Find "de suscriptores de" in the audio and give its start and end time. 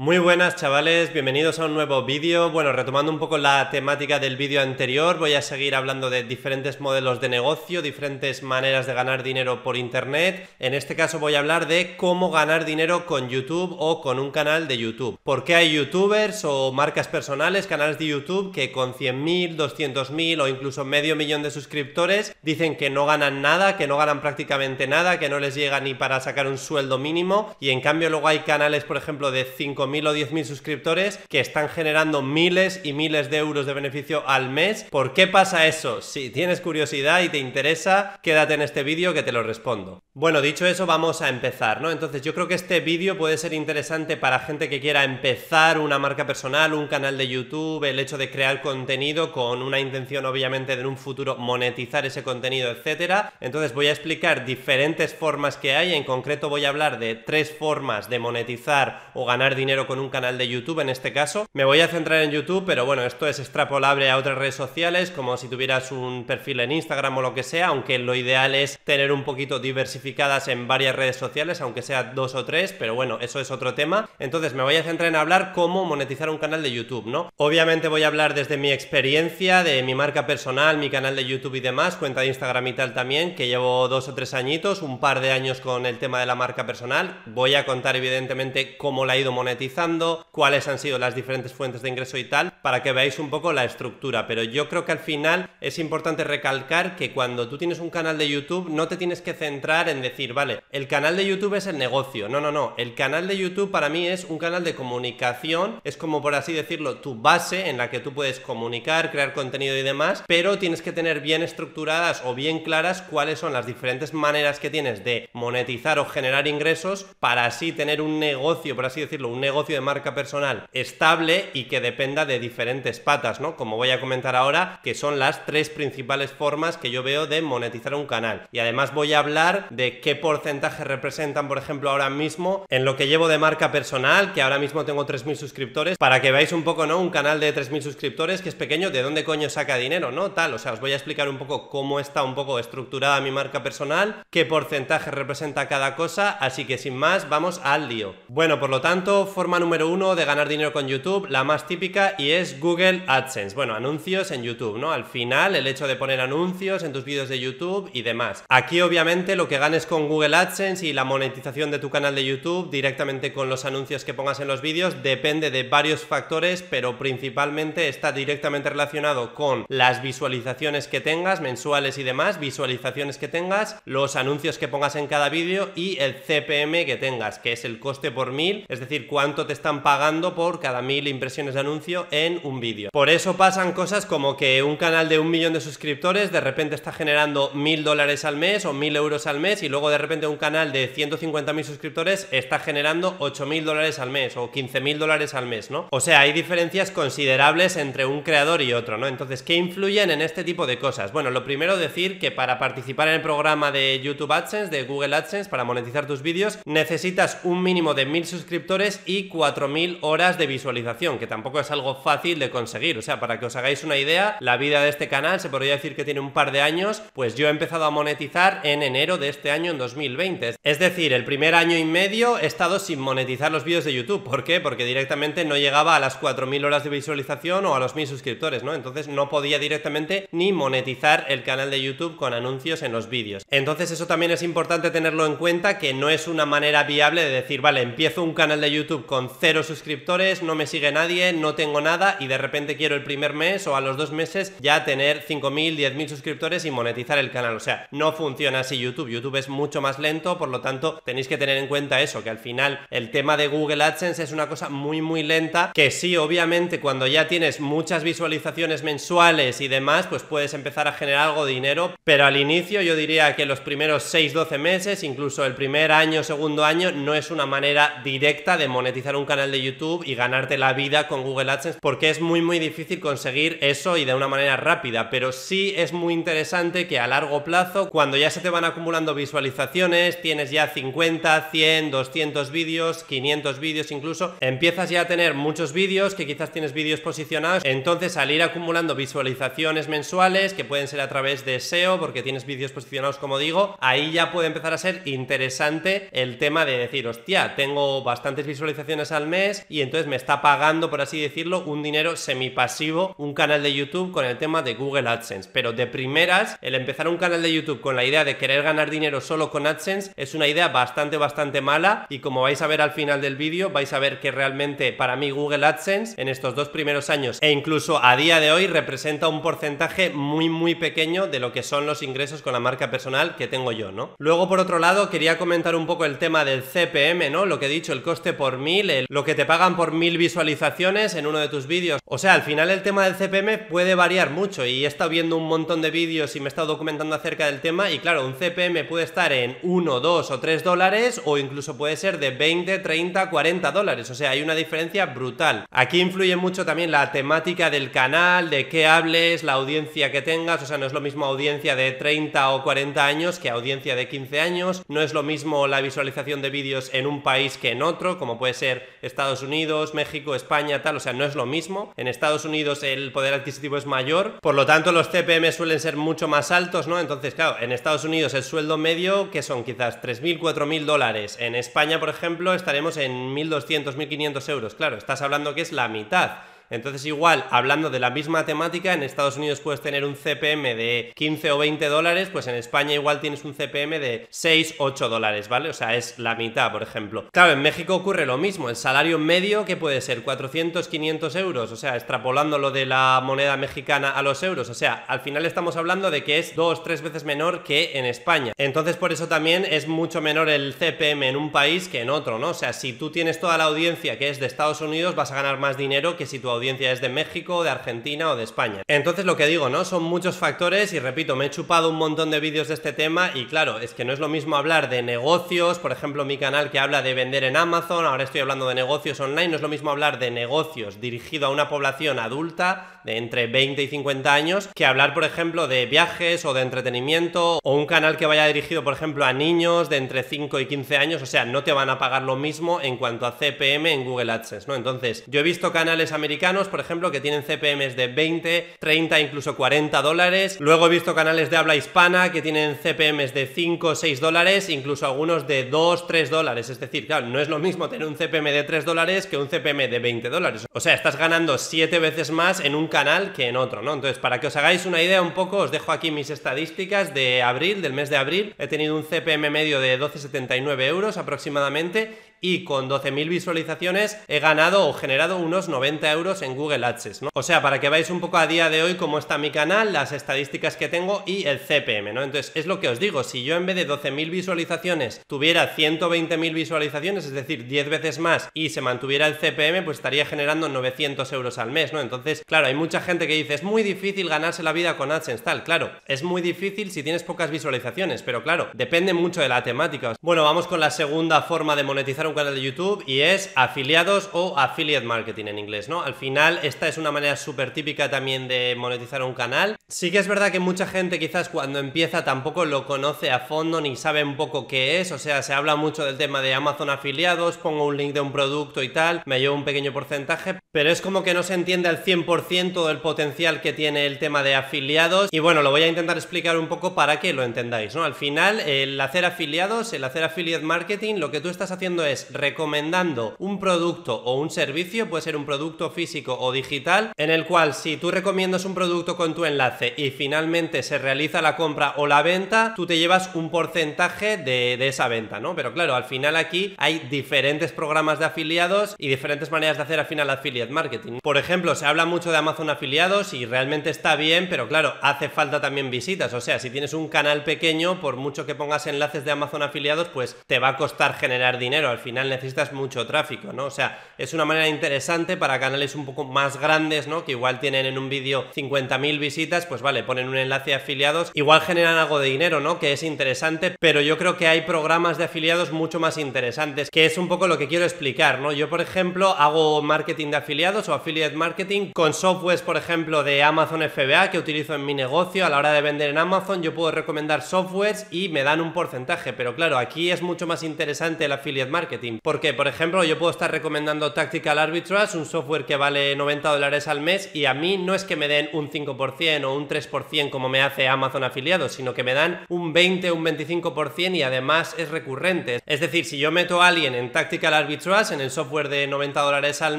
185.52-186.40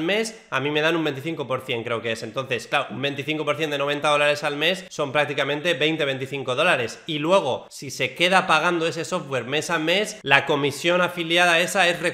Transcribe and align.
mes, 0.00 0.40
a 0.50 0.60
mí 0.60 0.70
me 0.70 0.80
dan 0.80 0.96
un 0.96 1.04
25% 1.04 1.84
creo 1.84 2.02
que 2.02 2.12
es. 2.12 2.22
Entonces, 2.22 2.66
claro, 2.66 2.88
un 2.90 3.02
25% 3.02 3.68
de 3.68 3.78
90 3.78 4.08
dólares 4.08 4.44
al 4.44 4.56
mes 4.56 4.84
son 4.88 5.12
prácticamente 5.12 5.78
20-25 5.78 6.54
dólares. 6.54 7.00
Y 7.06 7.18
luego, 7.18 7.66
si 7.70 7.90
se 7.90 8.14
queda 8.14 8.46
pagando 8.46 8.86
ese 8.86 9.04
software 9.04 9.44
mes 9.44 9.70
a 9.70 9.78
mes, 9.78 10.18
la 10.22 10.46
comisión 10.46 11.00
afiliada 11.00 11.58
esa 11.58 11.88
es 11.88 12.00
recurrente, 12.00 12.09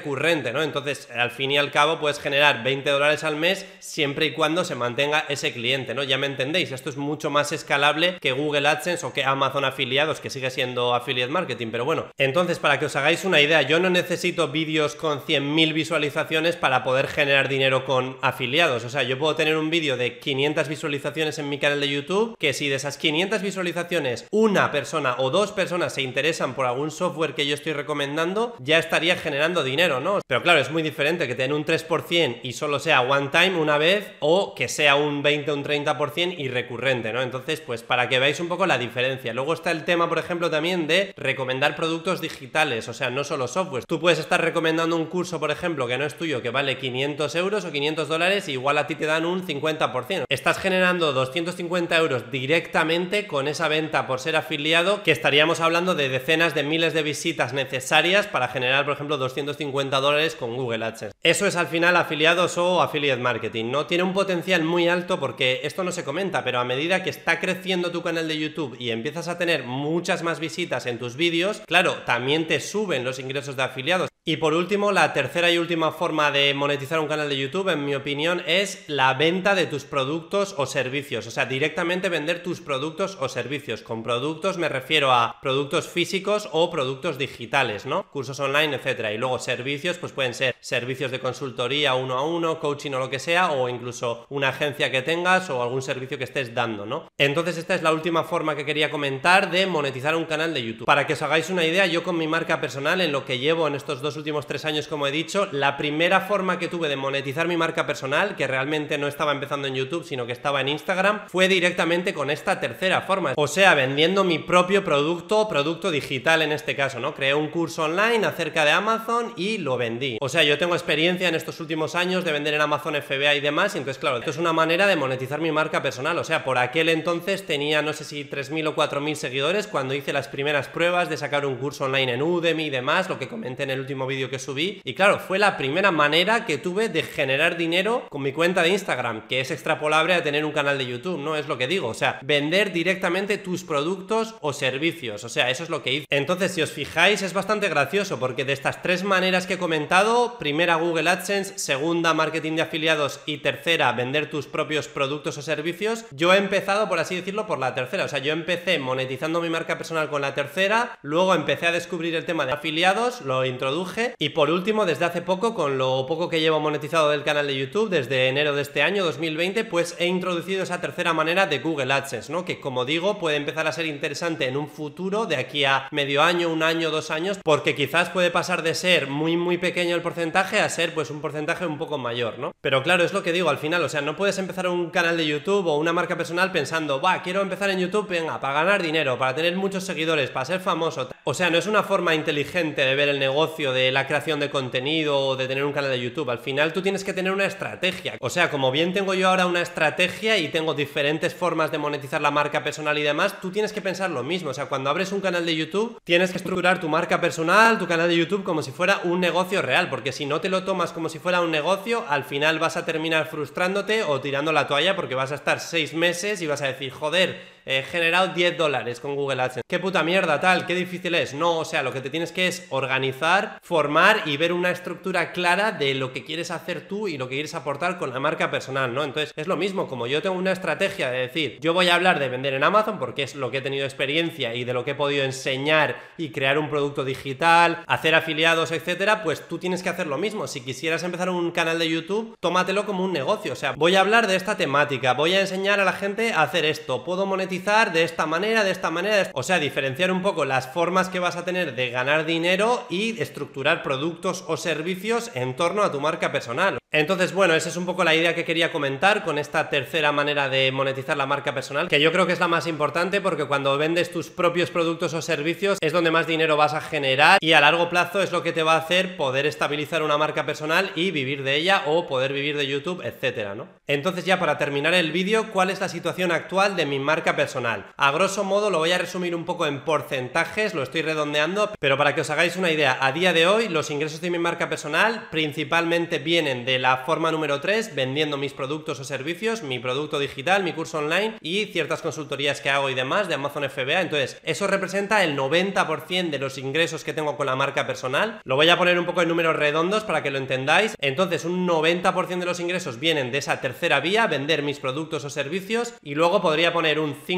¿no? 0.53 0.63
Entonces, 0.63 1.09
al 1.15 1.31
fin 1.31 1.51
y 1.51 1.57
al 1.57 1.71
cabo, 1.71 1.99
puedes 1.99 2.19
generar 2.19 2.63
20 2.63 2.89
dólares 2.89 3.23
al 3.23 3.35
mes 3.35 3.65
siempre 3.79 4.27
y 4.27 4.31
cuando 4.33 4.63
se 4.63 4.75
mantenga 4.75 5.25
ese 5.29 5.53
cliente, 5.53 5.93
¿no? 5.93 6.03
Ya 6.03 6.17
me 6.17 6.27
entendéis, 6.27 6.71
esto 6.71 6.89
es 6.89 6.97
mucho 6.97 7.29
más 7.29 7.51
escalable 7.51 8.17
que 8.19 8.31
Google 8.31 8.67
AdSense 8.67 9.05
o 9.05 9.13
que 9.13 9.23
Amazon 9.23 9.65
afiliados, 9.65 10.19
que 10.19 10.29
sigue 10.29 10.49
siendo 10.49 10.93
affiliate 10.93 11.31
marketing, 11.31 11.67
pero 11.71 11.85
bueno. 11.85 12.07
Entonces, 12.17 12.59
para 12.59 12.79
que 12.79 12.85
os 12.85 12.95
hagáis 12.95 13.25
una 13.25 13.41
idea, 13.41 13.61
yo 13.61 13.79
no 13.79 13.89
necesito 13.89 14.49
vídeos 14.49 14.95
con 14.95 15.21
100.000 15.21 15.73
visualizaciones 15.73 16.55
para 16.55 16.83
poder 16.83 17.07
generar 17.07 17.49
dinero 17.49 17.85
con 17.85 18.17
afiliados. 18.21 18.83
O 18.83 18.89
sea, 18.89 19.03
yo 19.03 19.17
puedo 19.17 19.35
tener 19.35 19.57
un 19.57 19.69
vídeo 19.69 19.97
de 19.97 20.19
500 20.19 20.67
visualizaciones 20.67 21.39
en 21.39 21.49
mi 21.49 21.59
canal 21.59 21.79
de 21.79 21.89
YouTube, 21.89 22.37
que 22.37 22.53
si 22.53 22.69
de 22.69 22.75
esas 22.75 22.97
500 22.97 23.41
visualizaciones 23.41 24.27
una 24.31 24.71
persona 24.71 25.15
o 25.17 25.29
dos 25.29 25.51
personas 25.51 25.93
se 25.93 26.01
interesan 26.01 26.53
por 26.53 26.65
algún 26.65 26.91
software 26.91 27.33
que 27.33 27.47
yo 27.47 27.53
estoy 27.53 27.73
recomendando, 27.73 28.55
ya 28.59 28.77
estaría 28.77 29.15
generando 29.15 29.63
dinero, 29.63 29.86
¿no? 29.87 30.19
Pero 30.27 30.43
claro, 30.43 30.59
es 30.59 30.69
muy 30.69 30.83
diferente 30.83 31.27
que 31.27 31.35
tener 31.35 31.53
un 31.53 31.65
3% 31.65 32.39
y 32.43 32.53
solo 32.53 32.79
sea 32.79 33.01
one 33.01 33.29
time 33.29 33.57
una 33.57 33.77
vez 33.77 34.11
o 34.19 34.53
que 34.53 34.67
sea 34.67 34.95
un 34.95 35.23
20 35.23 35.51
o 35.51 35.53
un 35.55 35.63
30% 35.63 36.35
y 36.37 36.49
recurrente, 36.49 37.13
¿no? 37.13 37.21
Entonces, 37.21 37.61
pues 37.61 37.83
para 37.83 38.09
que 38.09 38.19
veáis 38.19 38.39
un 38.39 38.49
poco 38.49 38.65
la 38.65 38.77
diferencia. 38.77 39.33
Luego 39.33 39.53
está 39.53 39.71
el 39.71 39.85
tema, 39.85 40.09
por 40.09 40.19
ejemplo, 40.19 40.49
también 40.49 40.87
de 40.87 41.13
recomendar 41.15 41.75
productos 41.75 42.21
digitales, 42.21 42.87
o 42.89 42.93
sea, 42.93 43.09
no 43.09 43.23
solo 43.23 43.47
software. 43.47 43.85
Tú 43.85 43.99
puedes 43.99 44.19
estar 44.19 44.41
recomendando 44.41 44.95
un 44.95 45.05
curso, 45.05 45.39
por 45.39 45.51
ejemplo, 45.51 45.87
que 45.87 45.97
no 45.97 46.05
es 46.05 46.15
tuyo, 46.15 46.41
que 46.41 46.49
vale 46.49 46.77
500 46.77 47.33
euros 47.35 47.65
o 47.65 47.71
500 47.71 48.07
dólares, 48.07 48.49
y 48.49 48.53
igual 48.53 48.77
a 48.77 48.87
ti 48.87 48.95
te 48.95 49.05
dan 49.05 49.25
un 49.25 49.45
50%. 49.45 50.25
Estás 50.27 50.57
generando 50.59 51.13
250 51.13 51.97
euros 51.97 52.31
directamente 52.31 53.27
con 53.27 53.47
esa 53.47 53.67
venta 53.67 54.07
por 54.07 54.19
ser 54.19 54.35
afiliado, 54.35 55.03
que 55.03 55.11
estaríamos 55.11 55.61
hablando 55.61 55.95
de 55.95 56.09
decenas 56.09 56.55
de 56.55 56.63
miles 56.63 56.93
de 56.93 57.03
visitas 57.03 57.53
necesarias 57.53 58.27
para 58.27 58.49
generar, 58.49 58.83
por 58.83 58.93
ejemplo, 58.93 59.17
250 59.17 59.66
dólares 60.01 60.35
con 60.35 60.55
Google 60.55 60.85
AdSense. 60.85 61.15
Eso 61.23 61.45
es 61.45 61.55
al 61.55 61.67
final 61.67 61.95
afiliados 61.95 62.57
o 62.57 62.81
affiliate 62.81 63.21
marketing, 63.21 63.71
¿no? 63.71 63.85
Tiene 63.85 64.03
un 64.03 64.13
potencial 64.13 64.63
muy 64.63 64.87
alto 64.87 65.19
porque 65.19 65.61
esto 65.63 65.83
no 65.83 65.91
se 65.91 66.03
comenta, 66.03 66.43
pero 66.43 66.59
a 66.59 66.65
medida 66.65 67.03
que 67.03 67.09
está 67.09 67.39
creciendo 67.39 67.91
tu 67.91 68.01
canal 68.01 68.27
de 68.27 68.37
YouTube 68.37 68.75
y 68.79 68.91
empiezas 68.91 69.27
a 69.27 69.37
tener 69.37 69.63
muchas 69.63 70.23
más 70.23 70.39
visitas 70.39 70.85
en 70.85 70.99
tus 70.99 71.15
vídeos, 71.15 71.61
claro, 71.65 71.95
también 72.05 72.47
te 72.47 72.59
suben 72.59 73.03
los 73.03 73.19
ingresos 73.19 73.55
de 73.55 73.63
afiliados. 73.63 74.09
Y 74.29 74.35
por 74.35 74.53
último, 74.53 74.91
la 74.91 75.13
tercera 75.13 75.49
y 75.49 75.57
última 75.57 75.93
forma 75.93 76.31
de 76.31 76.53
monetizar 76.53 76.99
un 76.99 77.07
canal 77.07 77.29
de 77.29 77.37
YouTube, 77.37 77.69
en 77.69 77.85
mi 77.85 77.95
opinión, 77.95 78.43
es 78.45 78.83
la 78.87 79.13
venta 79.13 79.55
de 79.55 79.67
tus 79.67 79.85
productos 79.85 80.53
o 80.57 80.65
servicios. 80.65 81.27
O 81.27 81.31
sea, 81.31 81.45
directamente 81.45 82.09
vender 82.09 82.43
tus 82.43 82.59
productos 82.59 83.17
o 83.21 83.29
servicios. 83.29 83.83
Con 83.83 84.03
productos 84.03 84.57
me 84.57 84.67
refiero 84.67 85.13
a 85.13 85.39
productos 85.41 85.87
físicos 85.87 86.49
o 86.51 86.69
productos 86.69 87.17
digitales, 87.17 87.85
¿no? 87.85 88.11
Cursos 88.11 88.37
online, 88.41 88.75
etcétera. 88.75 89.13
Y 89.13 89.17
luego 89.17 89.39
servicios, 89.39 89.97
pues 89.97 90.11
pueden 90.11 90.33
ser 90.33 90.57
servicios 90.59 91.09
de 91.09 91.21
consultoría 91.21 91.93
uno 91.93 92.17
a 92.17 92.27
uno, 92.27 92.59
coaching 92.59 92.91
o 92.91 92.99
lo 92.99 93.09
que 93.09 93.19
sea, 93.19 93.51
o 93.51 93.69
incluso 93.69 94.25
una 94.27 94.49
agencia 94.49 94.91
que 94.91 95.03
tengas 95.03 95.49
o 95.49 95.63
algún 95.63 95.81
servicio 95.81 96.17
que 96.17 96.25
estés 96.25 96.53
dando, 96.53 96.85
¿no? 96.85 97.09
Entonces, 97.17 97.57
esta 97.57 97.75
es 97.75 97.81
la 97.81 97.93
última 97.93 98.25
forma 98.25 98.57
que 98.57 98.65
quería 98.65 98.91
comentar 98.91 99.49
de 99.51 99.67
monetizar 99.67 100.17
un 100.17 100.25
canal 100.25 100.53
de 100.53 100.63
YouTube. 100.63 100.85
Para 100.85 101.07
que 101.07 101.13
os 101.13 101.21
hagáis 101.21 101.49
una 101.49 101.63
idea, 101.63 101.85
yo 101.85 102.03
con 102.03 102.17
mi 102.17 102.27
marca 102.27 102.59
personal, 102.59 102.99
en 102.99 103.13
lo 103.13 103.23
que 103.23 103.39
llevo 103.39 103.69
en 103.69 103.75
estos 103.75 104.01
dos 104.01 104.16
últimos 104.17 104.47
tres 104.47 104.65
años, 104.65 104.87
como 104.87 105.07
he 105.07 105.11
dicho, 105.11 105.47
la 105.51 105.77
primera 105.77 106.21
forma 106.21 106.59
que 106.59 106.67
tuve 106.67 106.89
de 106.89 106.95
monetizar 106.95 107.47
mi 107.47 107.57
marca 107.57 107.85
personal, 107.85 108.35
que 108.35 108.47
realmente 108.47 108.97
no 108.97 109.07
estaba 109.07 109.31
empezando 109.31 109.67
en 109.67 109.75
YouTube, 109.75 110.03
sino 110.03 110.25
que 110.25 110.33
estaba 110.33 110.61
en 110.61 110.69
Instagram, 110.69 111.27
fue 111.27 111.47
directamente 111.47 112.13
con 112.13 112.29
esta 112.29 112.59
tercera 112.59 113.01
forma. 113.01 113.33
O 113.35 113.47
sea, 113.47 113.73
vendiendo 113.73 114.23
mi 114.23 114.39
propio 114.39 114.83
producto, 114.83 115.47
producto 115.47 115.91
digital 115.91 116.41
en 116.41 116.51
este 116.51 116.75
caso, 116.75 116.99
¿no? 116.99 117.13
Creé 117.13 117.33
un 117.33 117.49
curso 117.49 117.83
online 117.83 118.25
acerca 118.25 118.65
de 118.65 118.71
Amazon 118.71 119.33
y 119.35 119.57
lo 119.59 119.77
vendí. 119.77 120.17
O 120.19 120.29
sea, 120.29 120.43
yo 120.43 120.57
tengo 120.57 120.75
experiencia 120.75 121.29
en 121.29 121.35
estos 121.35 121.59
últimos 121.59 121.95
años 121.95 122.23
de 122.23 122.31
vender 122.31 122.53
en 122.53 122.61
Amazon 122.61 122.95
FBA 122.95 123.35
y 123.35 123.39
demás, 123.39 123.75
y 123.75 123.77
entonces, 123.77 123.99
claro, 123.99 124.17
esto 124.17 124.31
es 124.31 124.37
una 124.37 124.53
manera 124.53 124.87
de 124.87 124.95
monetizar 124.95 125.39
mi 125.39 125.51
marca 125.51 125.81
personal. 125.81 126.17
O 126.17 126.23
sea, 126.23 126.43
por 126.43 126.57
aquel 126.57 126.89
entonces 126.89 127.45
tenía, 127.45 127.81
no 127.81 127.93
sé 127.93 128.03
si 128.03 128.25
3.000 128.25 128.67
o 128.67 128.75
4.000 128.75 129.15
seguidores 129.15 129.67
cuando 129.67 129.93
hice 129.93 130.13
las 130.13 130.27
primeras 130.27 130.67
pruebas 130.67 131.09
de 131.09 131.17
sacar 131.17 131.45
un 131.45 131.57
curso 131.57 131.85
online 131.85 132.13
en 132.13 132.21
Udemy 132.21 132.65
y 132.65 132.69
demás, 132.69 133.09
lo 133.09 133.19
que 133.19 133.27
comenté 133.27 133.63
en 133.63 133.71
el 133.71 133.79
último 133.79 134.06
vídeo 134.07 134.29
que 134.29 134.39
subí. 134.39 134.81
Y 134.83 134.93
claro, 134.93 135.19
fue 135.19 135.39
la 135.39 135.57
primera 135.57 135.91
manera 135.91 136.45
que 136.45 136.57
tuve 136.57 136.89
de 136.89 137.03
generar 137.03 137.57
dinero 137.57 138.07
con 138.09 138.21
mi 138.21 138.33
cuenta 138.33 138.63
de 138.63 138.69
Instagram, 138.69 139.27
que 139.27 139.39
es 139.39 139.51
extrapolable 139.51 140.13
a 140.13 140.23
tener 140.23 140.45
un 140.45 140.51
canal 140.51 140.77
de 140.77 140.85
YouTube, 140.85 141.19
¿no? 141.19 141.35
Es 141.35 141.47
lo 141.47 141.57
que 141.57 141.67
digo. 141.67 141.87
O 141.87 141.93
sea, 141.93 142.19
vender 142.23 142.71
directamente 142.71 143.37
tus 143.37 143.63
productos 143.63 144.35
o 144.41 144.53
servicios. 144.53 145.23
O 145.23 145.29
sea, 145.29 145.49
eso 145.49 145.63
es 145.63 145.69
lo 145.69 145.83
que 145.83 145.93
hice. 145.93 146.07
Entonces, 146.09 146.53
si 146.53 146.61
os 146.61 146.71
fijáis, 146.71 147.21
es 147.21 147.33
bastante 147.33 147.69
gracioso 147.69 148.19
porque 148.19 148.45
de 148.45 148.53
estas 148.53 148.81
tres 148.81 149.03
maneras 149.03 149.47
que 149.47 149.55
he 149.55 149.57
comentado, 149.57 150.37
primera 150.39 150.75
Google 150.75 151.09
AdSense, 151.09 151.59
segunda 151.59 152.13
marketing 152.13 152.55
de 152.55 152.61
afiliados 152.63 153.19
y 153.25 153.37
tercera 153.37 153.91
vender 153.91 154.29
tus 154.29 154.47
propios 154.47 154.87
productos 154.87 155.37
o 155.37 155.41
servicios, 155.41 156.05
yo 156.11 156.33
he 156.33 156.37
empezado, 156.37 156.87
por 156.87 156.99
así 156.99 157.15
decirlo, 157.15 157.47
por 157.47 157.59
la 157.59 157.75
tercera. 157.75 158.05
O 158.05 158.07
sea, 158.07 158.19
yo 158.19 158.33
empecé 158.33 158.79
monetizando 158.79 159.41
mi 159.41 159.49
marca 159.49 159.77
personal 159.77 160.09
con 160.09 160.21
la 160.21 160.33
tercera, 160.33 160.97
luego 161.01 161.35
empecé 161.35 161.67
a 161.67 161.71
descubrir 161.71 162.15
el 162.15 162.25
tema 162.25 162.45
de 162.45 162.53
afiliados, 162.53 163.21
lo 163.21 163.45
introduje 163.45 163.96
y 164.19 164.29
por 164.29 164.49
último, 164.49 164.85
desde 164.85 165.05
hace 165.05 165.21
poco, 165.21 165.55
con 165.55 165.77
lo 165.77 166.05
poco 166.05 166.29
que 166.29 166.39
llevo 166.39 166.59
monetizado 166.59 167.09
del 167.09 167.23
canal 167.23 167.47
de 167.47 167.57
YouTube, 167.57 167.89
desde 167.89 168.27
enero 168.27 168.55
de 168.55 168.61
este 168.61 168.81
año 168.81 169.03
2020, 169.03 169.65
pues 169.65 169.95
he 169.99 170.05
introducido 170.05 170.63
esa 170.63 170.81
tercera 170.81 171.13
manera 171.13 171.47
de 171.47 171.59
Google 171.59 171.93
AdSense, 171.93 172.31
¿no? 172.31 172.45
Que 172.45 172.59
como 172.59 172.85
digo, 172.85 173.19
puede 173.19 173.37
empezar 173.37 173.67
a 173.67 173.71
ser 173.71 173.85
interesante 173.85 174.47
en 174.47 174.57
un 174.57 174.67
futuro, 174.67 175.25
de 175.25 175.37
aquí 175.37 175.65
a 175.65 175.87
medio 175.91 176.21
año, 176.21 176.49
un 176.49 176.63
año, 176.63 176.91
dos 176.91 177.11
años, 177.11 177.39
porque 177.43 177.75
quizás 177.75 178.09
puede 178.09 178.31
pasar 178.31 178.61
de 178.61 178.75
ser 178.75 179.07
muy, 179.07 179.37
muy 179.37 179.57
pequeño 179.57 179.95
el 179.95 180.01
porcentaje 180.01 180.59
a 180.59 180.69
ser 180.69 180.93
pues 180.93 181.09
un 181.09 181.21
porcentaje 181.21 181.65
un 181.65 181.77
poco 181.77 181.97
mayor, 181.97 182.39
¿no? 182.39 182.51
Pero 182.61 182.83
claro, 182.83 183.03
es 183.03 183.13
lo 183.13 183.23
que 183.23 183.33
digo 183.33 183.49
al 183.49 183.57
final, 183.57 183.83
o 183.83 183.89
sea, 183.89 184.01
no 184.01 184.15
puedes 184.15 184.37
empezar 184.37 184.67
un 184.67 184.89
canal 184.89 185.17
de 185.17 185.25
YouTube 185.25 185.67
o 185.67 185.77
una 185.77 185.93
marca 185.93 186.17
personal 186.17 186.51
pensando, 186.51 187.01
va, 187.01 187.21
quiero 187.23 187.41
empezar 187.41 187.69
en 187.69 187.79
YouTube, 187.79 188.07
venga, 188.07 188.39
para 188.39 188.53
ganar 188.53 188.81
dinero, 188.83 189.17
para 189.17 189.35
tener 189.35 189.55
muchos 189.55 189.83
seguidores, 189.83 190.29
para 190.29 190.45
ser 190.45 190.59
famoso. 190.59 191.09
O 191.23 191.33
sea, 191.33 191.49
no 191.49 191.57
es 191.57 191.67
una 191.67 191.83
forma 191.83 192.15
inteligente 192.15 192.81
de 192.81 192.95
ver 192.95 193.09
el 193.09 193.19
negocio 193.19 193.73
de 193.73 193.86
la 193.91 194.07
creación 194.07 194.39
de 194.39 194.49
contenido 194.49 195.19
o 195.19 195.35
de 195.35 195.47
tener 195.47 195.65
un 195.65 195.73
canal 195.73 195.91
de 195.91 195.99
YouTube. 195.99 196.29
Al 196.29 196.39
final 196.39 196.73
tú 196.73 196.81
tienes 196.81 197.03
que 197.03 197.13
tener 197.13 197.31
una 197.31 197.45
estrategia. 197.45 198.15
O 198.19 198.29
sea, 198.29 198.49
como 198.49 198.71
bien 198.71 198.93
tengo 198.93 199.13
yo 199.13 199.29
ahora 199.29 199.45
una 199.45 199.61
estrategia 199.61 200.37
y 200.37 200.49
tengo 200.49 200.73
diferentes 200.73 201.33
formas 201.33 201.71
de 201.71 201.77
monetizar 201.77 202.21
la 202.21 202.31
marca 202.31 202.63
personal 202.63 202.97
y 202.97 203.03
demás, 203.03 203.39
tú 203.41 203.51
tienes 203.51 203.73
que 203.73 203.81
pensar 203.81 204.09
lo 204.09 204.23
mismo. 204.23 204.49
O 204.49 204.53
sea, 204.53 204.67
cuando 204.67 204.89
abres 204.89 205.11
un 205.11 205.21
canal 205.21 205.45
de 205.45 205.55
YouTube, 205.55 205.99
tienes 206.03 206.31
que 206.31 206.37
estructurar 206.37 206.79
tu 206.79 206.89
marca 206.89 207.21
personal, 207.21 207.77
tu 207.77 207.87
canal 207.87 208.09
de 208.09 208.17
YouTube 208.17 208.43
como 208.43 208.61
si 208.61 208.71
fuera 208.71 209.01
un 209.03 209.19
negocio 209.19 209.61
real, 209.61 209.89
porque 209.89 210.11
si 210.11 210.25
no 210.25 210.41
te 210.41 210.49
lo 210.49 210.63
tomas 210.63 210.91
como 210.91 211.09
si 211.09 211.19
fuera 211.19 211.41
un 211.41 211.51
negocio, 211.51 212.05
al 212.07 212.23
final 212.23 212.59
vas 212.59 212.77
a 212.77 212.85
terminar 212.85 213.27
frustrándote 213.27 214.03
o 214.03 214.21
tirando 214.21 214.51
la 214.51 214.67
toalla 214.67 214.95
porque 214.95 215.15
vas 215.15 215.31
a 215.31 215.35
estar 215.35 215.59
seis 215.59 215.93
meses 215.93 216.41
y 216.41 216.47
vas 216.47 216.61
a 216.61 216.67
decir, 216.67 216.91
joder, 216.91 217.56
he 217.67 217.83
generado 217.83 218.29
10 218.29 218.57
dólares 218.57 219.01
con 219.01 219.15
Google 219.15 219.41
AdSense. 219.41 219.61
¿Qué 219.67 219.79
puta 219.79 220.01
mierda 220.01 220.39
tal? 220.39 220.65
¿Qué 220.65 220.73
difícil 220.73 221.13
es? 221.15 221.33
No, 221.33 221.59
o 221.59 221.65
sea, 221.65 221.83
lo 221.83 221.91
que 221.91 221.99
te 221.99 222.09
tienes 222.09 222.31
que 222.31 222.47
es 222.47 222.65
organizar, 222.69 223.59
formar 223.61 224.21
y 224.25 224.37
ver 224.37 224.53
una 224.53 224.71
estructura 224.71 225.33
clara 225.33 225.73
de 225.73 225.93
lo 225.93 226.13
que 226.13 226.23
quieres 226.23 226.49
hacer 226.49 226.87
tú 226.87 227.09
y 227.09 227.17
lo 227.17 227.27
que 227.27 227.35
quieres 227.35 227.55
aportar 227.55 227.97
con 227.97 228.11
la 228.11 228.21
marca 228.21 228.49
personal, 228.49 228.93
¿no? 228.93 229.03
Entonces, 229.03 229.33
es 229.35 229.47
lo 229.47 229.57
mismo, 229.57 229.87
como 229.87 230.07
yo 230.07 230.21
tengo 230.21 230.37
una 230.37 230.53
estrategia 230.53 231.11
de 231.11 231.19
decir, 231.19 231.57
yo 231.59 231.73
voy 231.73 231.89
a 231.89 231.95
hablar 231.95 232.19
de 232.19 232.29
vender 232.29 232.53
en 232.53 232.63
Amazon 232.63 232.99
porque 232.99 233.23
es 233.23 233.35
lo 233.35 233.51
que 233.51 233.57
he 233.57 233.61
tenido 233.61 233.83
experiencia 233.83 234.55
y 234.55 234.63
de 234.63 234.73
lo 234.73 234.85
que 234.85 234.91
he 234.91 234.95
podido 234.95 235.25
enseñar 235.25 235.97
y 236.17 236.29
crear 236.29 236.57
un 236.57 236.69
producto 236.69 237.03
digital, 237.03 237.83
hacer 237.85 238.15
afiliados, 238.15 238.71
etcétera, 238.71 239.23
pues 239.23 239.45
tú 239.45 239.57
tienes 239.57 239.83
que 239.83 239.89
hacer 239.89 240.07
lo 240.07 240.17
mismo. 240.17 240.47
Si 240.47 240.61
quisieras 240.61 241.03
empezar 241.03 241.29
un 241.29 241.51
canal 241.51 241.79
de 241.79 241.89
YouTube, 241.89 242.37
tómatelo 242.39 242.85
como 242.85 243.03
un 243.03 243.11
negocio. 243.11 243.51
O 243.51 243.57
sea, 243.57 243.73
voy 243.73 243.97
a 243.97 243.99
hablar 243.99 244.27
de 244.27 244.37
esta 244.37 244.55
temática, 244.55 245.13
voy 245.13 245.33
a 245.33 245.41
enseñar 245.41 245.81
a 245.81 245.85
la 245.85 245.93
gente 245.93 246.31
a 246.31 246.43
hacer 246.43 246.63
esto, 246.63 247.03
puedo 247.03 247.25
monetizar 247.25 247.56
de 247.57 248.03
esta 248.03 248.25
manera, 248.25 248.63
de 248.63 248.71
esta 248.71 248.91
manera. 248.91 249.29
O 249.33 249.43
sea, 249.43 249.59
diferenciar 249.59 250.11
un 250.11 250.21
poco 250.21 250.45
las 250.45 250.67
formas 250.67 251.09
que 251.09 251.19
vas 251.19 251.35
a 251.35 251.43
tener 251.43 251.75
de 251.75 251.89
ganar 251.89 252.25
dinero 252.25 252.85
y 252.89 253.19
estructurar 253.21 253.83
productos 253.83 254.45
o 254.47 254.57
servicios 254.57 255.31
en 255.33 255.55
torno 255.55 255.83
a 255.83 255.91
tu 255.91 255.99
marca 255.99 256.31
personal. 256.31 256.77
Entonces, 256.91 257.33
bueno, 257.33 257.53
esa 257.53 257.67
es 257.67 257.75
un 257.75 257.85
poco 257.85 258.05
la 258.05 258.15
idea 258.15 258.33
que 258.33 258.45
quería 258.45 258.71
comentar 258.71 259.25
con 259.25 259.37
esta 259.37 259.69
tercera 259.69 260.13
manera 260.13 260.47
de 260.47 260.71
monetizar 260.71 261.17
la 261.17 261.25
marca 261.25 261.53
personal, 261.53 261.89
que 261.89 261.99
yo 261.99 262.13
creo 262.13 262.25
que 262.25 262.31
es 262.31 262.39
la 262.39 262.47
más 262.47 262.65
importante 262.65 263.19
porque 263.19 263.45
cuando 263.45 263.77
vendes 263.77 264.09
tus 264.09 264.29
propios 264.29 264.69
productos 264.69 265.13
o 265.13 265.21
servicios 265.21 265.77
es 265.81 265.91
donde 265.91 266.11
más 266.11 266.27
dinero 266.27 266.55
vas 266.55 266.73
a 266.73 266.79
generar 266.79 267.39
y 267.41 267.51
a 267.51 267.59
largo 267.59 267.89
plazo 267.89 268.21
es 268.21 268.31
lo 268.31 268.41
que 268.41 268.53
te 268.53 268.63
va 268.63 268.75
a 268.75 268.79
hacer 268.79 269.17
poder 269.17 269.45
estabilizar 269.45 270.01
una 270.01 270.17
marca 270.17 270.45
personal 270.45 270.91
y 270.95 271.11
vivir 271.11 271.43
de 271.43 271.55
ella 271.55 271.83
o 271.87 272.07
poder 272.07 272.31
vivir 272.31 272.55
de 272.55 272.67
YouTube, 272.67 273.01
etcétera, 273.03 273.53
¿no? 273.53 273.67
Entonces, 273.87 274.23
ya 274.23 274.39
para 274.39 274.57
terminar 274.57 274.93
el 274.93 275.11
vídeo, 275.11 275.51
¿cuál 275.51 275.69
es 275.69 275.81
la 275.81 275.89
situación 275.89 276.31
actual 276.31 276.77
de 276.77 276.85
mi 276.85 276.99
marca 276.99 277.35
personal? 277.35 277.46
A 277.97 278.11
grosso 278.11 278.43
modo 278.43 278.69
lo 278.69 278.79
voy 278.79 278.91
a 278.91 278.97
resumir 278.97 279.35
un 279.35 279.45
poco 279.45 279.65
en 279.65 279.81
porcentajes, 279.81 280.73
lo 280.73 280.83
estoy 280.83 281.01
redondeando, 281.01 281.71
pero 281.79 281.97
para 281.97 282.13
que 282.13 282.21
os 282.21 282.29
hagáis 282.29 282.55
una 282.57 282.71
idea, 282.71 282.97
a 282.99 283.11
día 283.11 283.33
de 283.33 283.47
hoy 283.47 283.69
los 283.69 283.89
ingresos 283.89 284.21
de 284.21 284.29
mi 284.29 284.37
marca 284.37 284.69
personal 284.69 285.27
principalmente 285.31 286.19
vienen 286.19 286.65
de 286.65 286.79
la 286.79 286.97
forma 286.97 287.31
número 287.31 287.61
3, 287.61 287.95
vendiendo 287.95 288.37
mis 288.37 288.53
productos 288.53 288.99
o 288.99 289.03
servicios, 289.03 289.63
mi 289.63 289.79
producto 289.79 290.19
digital, 290.19 290.63
mi 290.63 290.73
curso 290.73 290.97
online 290.99 291.35
y 291.41 291.65
ciertas 291.65 292.01
consultorías 292.01 292.61
que 292.61 292.69
hago 292.69 292.89
y 292.89 292.95
demás 292.95 293.27
de 293.27 293.35
Amazon 293.35 293.69
FBA. 293.69 294.01
Entonces, 294.01 294.39
eso 294.43 294.67
representa 294.67 295.23
el 295.23 295.37
90% 295.37 296.29
de 296.29 296.39
los 296.39 296.57
ingresos 296.57 297.03
que 297.03 297.13
tengo 297.13 297.37
con 297.37 297.45
la 297.45 297.55
marca 297.55 297.87
personal. 297.87 298.41
Lo 298.43 298.55
voy 298.55 298.69
a 298.69 298.77
poner 298.77 298.99
un 298.99 299.05
poco 299.05 299.21
en 299.21 299.29
números 299.29 299.55
redondos 299.55 300.03
para 300.03 300.23
que 300.23 300.31
lo 300.31 300.37
entendáis. 300.37 300.95
Entonces, 300.99 301.45
un 301.45 301.67
90% 301.67 302.39
de 302.39 302.45
los 302.45 302.59
ingresos 302.59 302.99
vienen 302.99 303.31
de 303.31 303.37
esa 303.37 303.61
tercera 303.61 303.99
vía, 303.99 304.27
vender 304.27 304.63
mis 304.63 304.79
productos 304.79 305.23
o 305.25 305.29
servicios, 305.29 305.93
y 306.01 306.15
luego 306.15 306.41
podría 306.41 306.73
poner 306.73 306.99
un 306.99 307.15
5% 307.15 307.36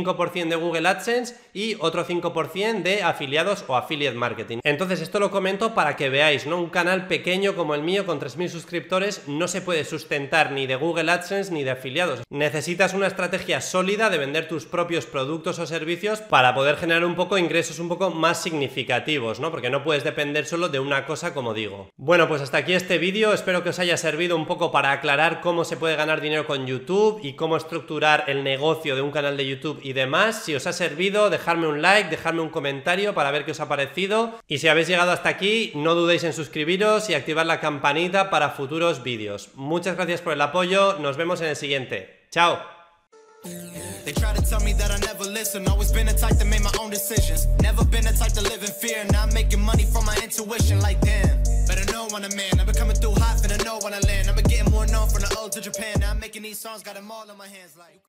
de 0.49 0.55
Google 0.55 0.87
AdSense 0.87 1.35
y 1.53 1.75
otro 1.79 2.05
5% 2.05 2.83
de 2.83 3.03
afiliados 3.03 3.65
o 3.67 3.75
affiliate 3.75 4.17
marketing. 4.17 4.59
Entonces, 4.63 5.01
esto 5.01 5.19
lo 5.19 5.31
comento 5.31 5.73
para 5.73 5.95
que 5.95 6.09
veáis, 6.09 6.45
¿no? 6.45 6.57
Un 6.57 6.69
canal 6.69 7.07
pequeño 7.07 7.55
como 7.55 7.75
el 7.75 7.83
mío 7.83 8.05
con 8.05 8.19
3.000 8.19 8.49
suscriptores 8.49 9.27
no 9.27 9.47
se 9.47 9.61
puede 9.61 9.85
sustentar 9.85 10.51
ni 10.51 10.67
de 10.67 10.75
Google 10.75 11.11
AdSense 11.11 11.53
ni 11.53 11.63
de 11.63 11.71
afiliados. 11.71 12.21
Necesitas 12.29 12.93
una 12.93 13.07
estrategia 13.07 13.61
sólida 13.61 14.09
de 14.09 14.17
vender 14.17 14.47
tus 14.47 14.65
propios 14.65 15.05
productos 15.05 15.59
o 15.59 15.67
servicios 15.67 16.19
para 16.21 16.53
poder 16.53 16.77
generar 16.77 17.05
un 17.05 17.15
poco 17.15 17.37
ingresos 17.37 17.79
un 17.79 17.89
poco 17.89 18.09
más 18.09 18.41
significativos, 18.41 19.39
¿no? 19.39 19.51
Porque 19.51 19.69
no 19.69 19.83
puedes 19.83 20.03
depender 20.03 20.45
solo 20.45 20.69
de 20.69 20.79
una 20.79 21.05
cosa 21.05 21.33
como 21.33 21.53
digo. 21.53 21.89
Bueno, 21.97 22.27
pues 22.27 22.41
hasta 22.41 22.57
aquí 22.57 22.73
este 22.73 22.97
vídeo, 22.97 23.33
espero 23.33 23.63
que 23.63 23.69
os 23.69 23.79
haya 23.79 23.97
servido 23.97 24.35
un 24.35 24.45
poco 24.45 24.71
para 24.71 24.91
aclarar 24.91 25.41
cómo 25.41 25.65
se 25.65 25.77
puede 25.77 25.95
ganar 25.95 26.21
dinero 26.21 26.45
con 26.45 26.67
YouTube 26.67 27.19
y 27.23 27.33
cómo 27.33 27.57
estructurar 27.57 28.25
el 28.27 28.43
negocio 28.43 28.95
de 28.95 29.01
un 29.01 29.11
canal 29.11 29.37
de 29.37 29.47
YouTube 29.47 29.79
y 29.83 29.93
demás. 29.93 30.43
Si 30.43 30.55
os 30.55 30.67
ha 30.67 30.73
servido, 30.73 31.29
dejadme 31.39 31.67
un 31.67 31.81
like, 31.81 32.10
dejadme 32.10 32.41
un 32.41 32.50
comentario 32.50 33.13
para 33.13 33.31
ver 33.31 33.46
qué 33.46 33.51
os 33.51 33.60
ha 33.60 33.67
parecido. 33.67 34.39
Y 34.48 34.60
si 34.60 34.67
habéis 34.67 34.88
llegado 34.88 35.12
hasta 35.12 35.29
aquí, 35.29 35.72
no 35.75 35.96
dudéis 35.96 36.24
en 36.24 36.34
suscribiros 36.34 37.10
y 37.10 37.13
activar 37.13 37.46
la 37.46 37.60
campanita 37.60 38.29
para 38.29 38.51
futuros 38.51 39.03
vídeos. 39.03 39.50
Muchas 39.55 39.96
gracias 39.96 40.22
por 40.22 40.34
el 40.34 40.41
apoyo, 40.41 41.00
nos 41.00 41.17
vemos 41.17 41.41
en 41.41 41.48
el 41.48 41.55
siguiente. 41.55 42.27
¡Chao! 42.31 42.60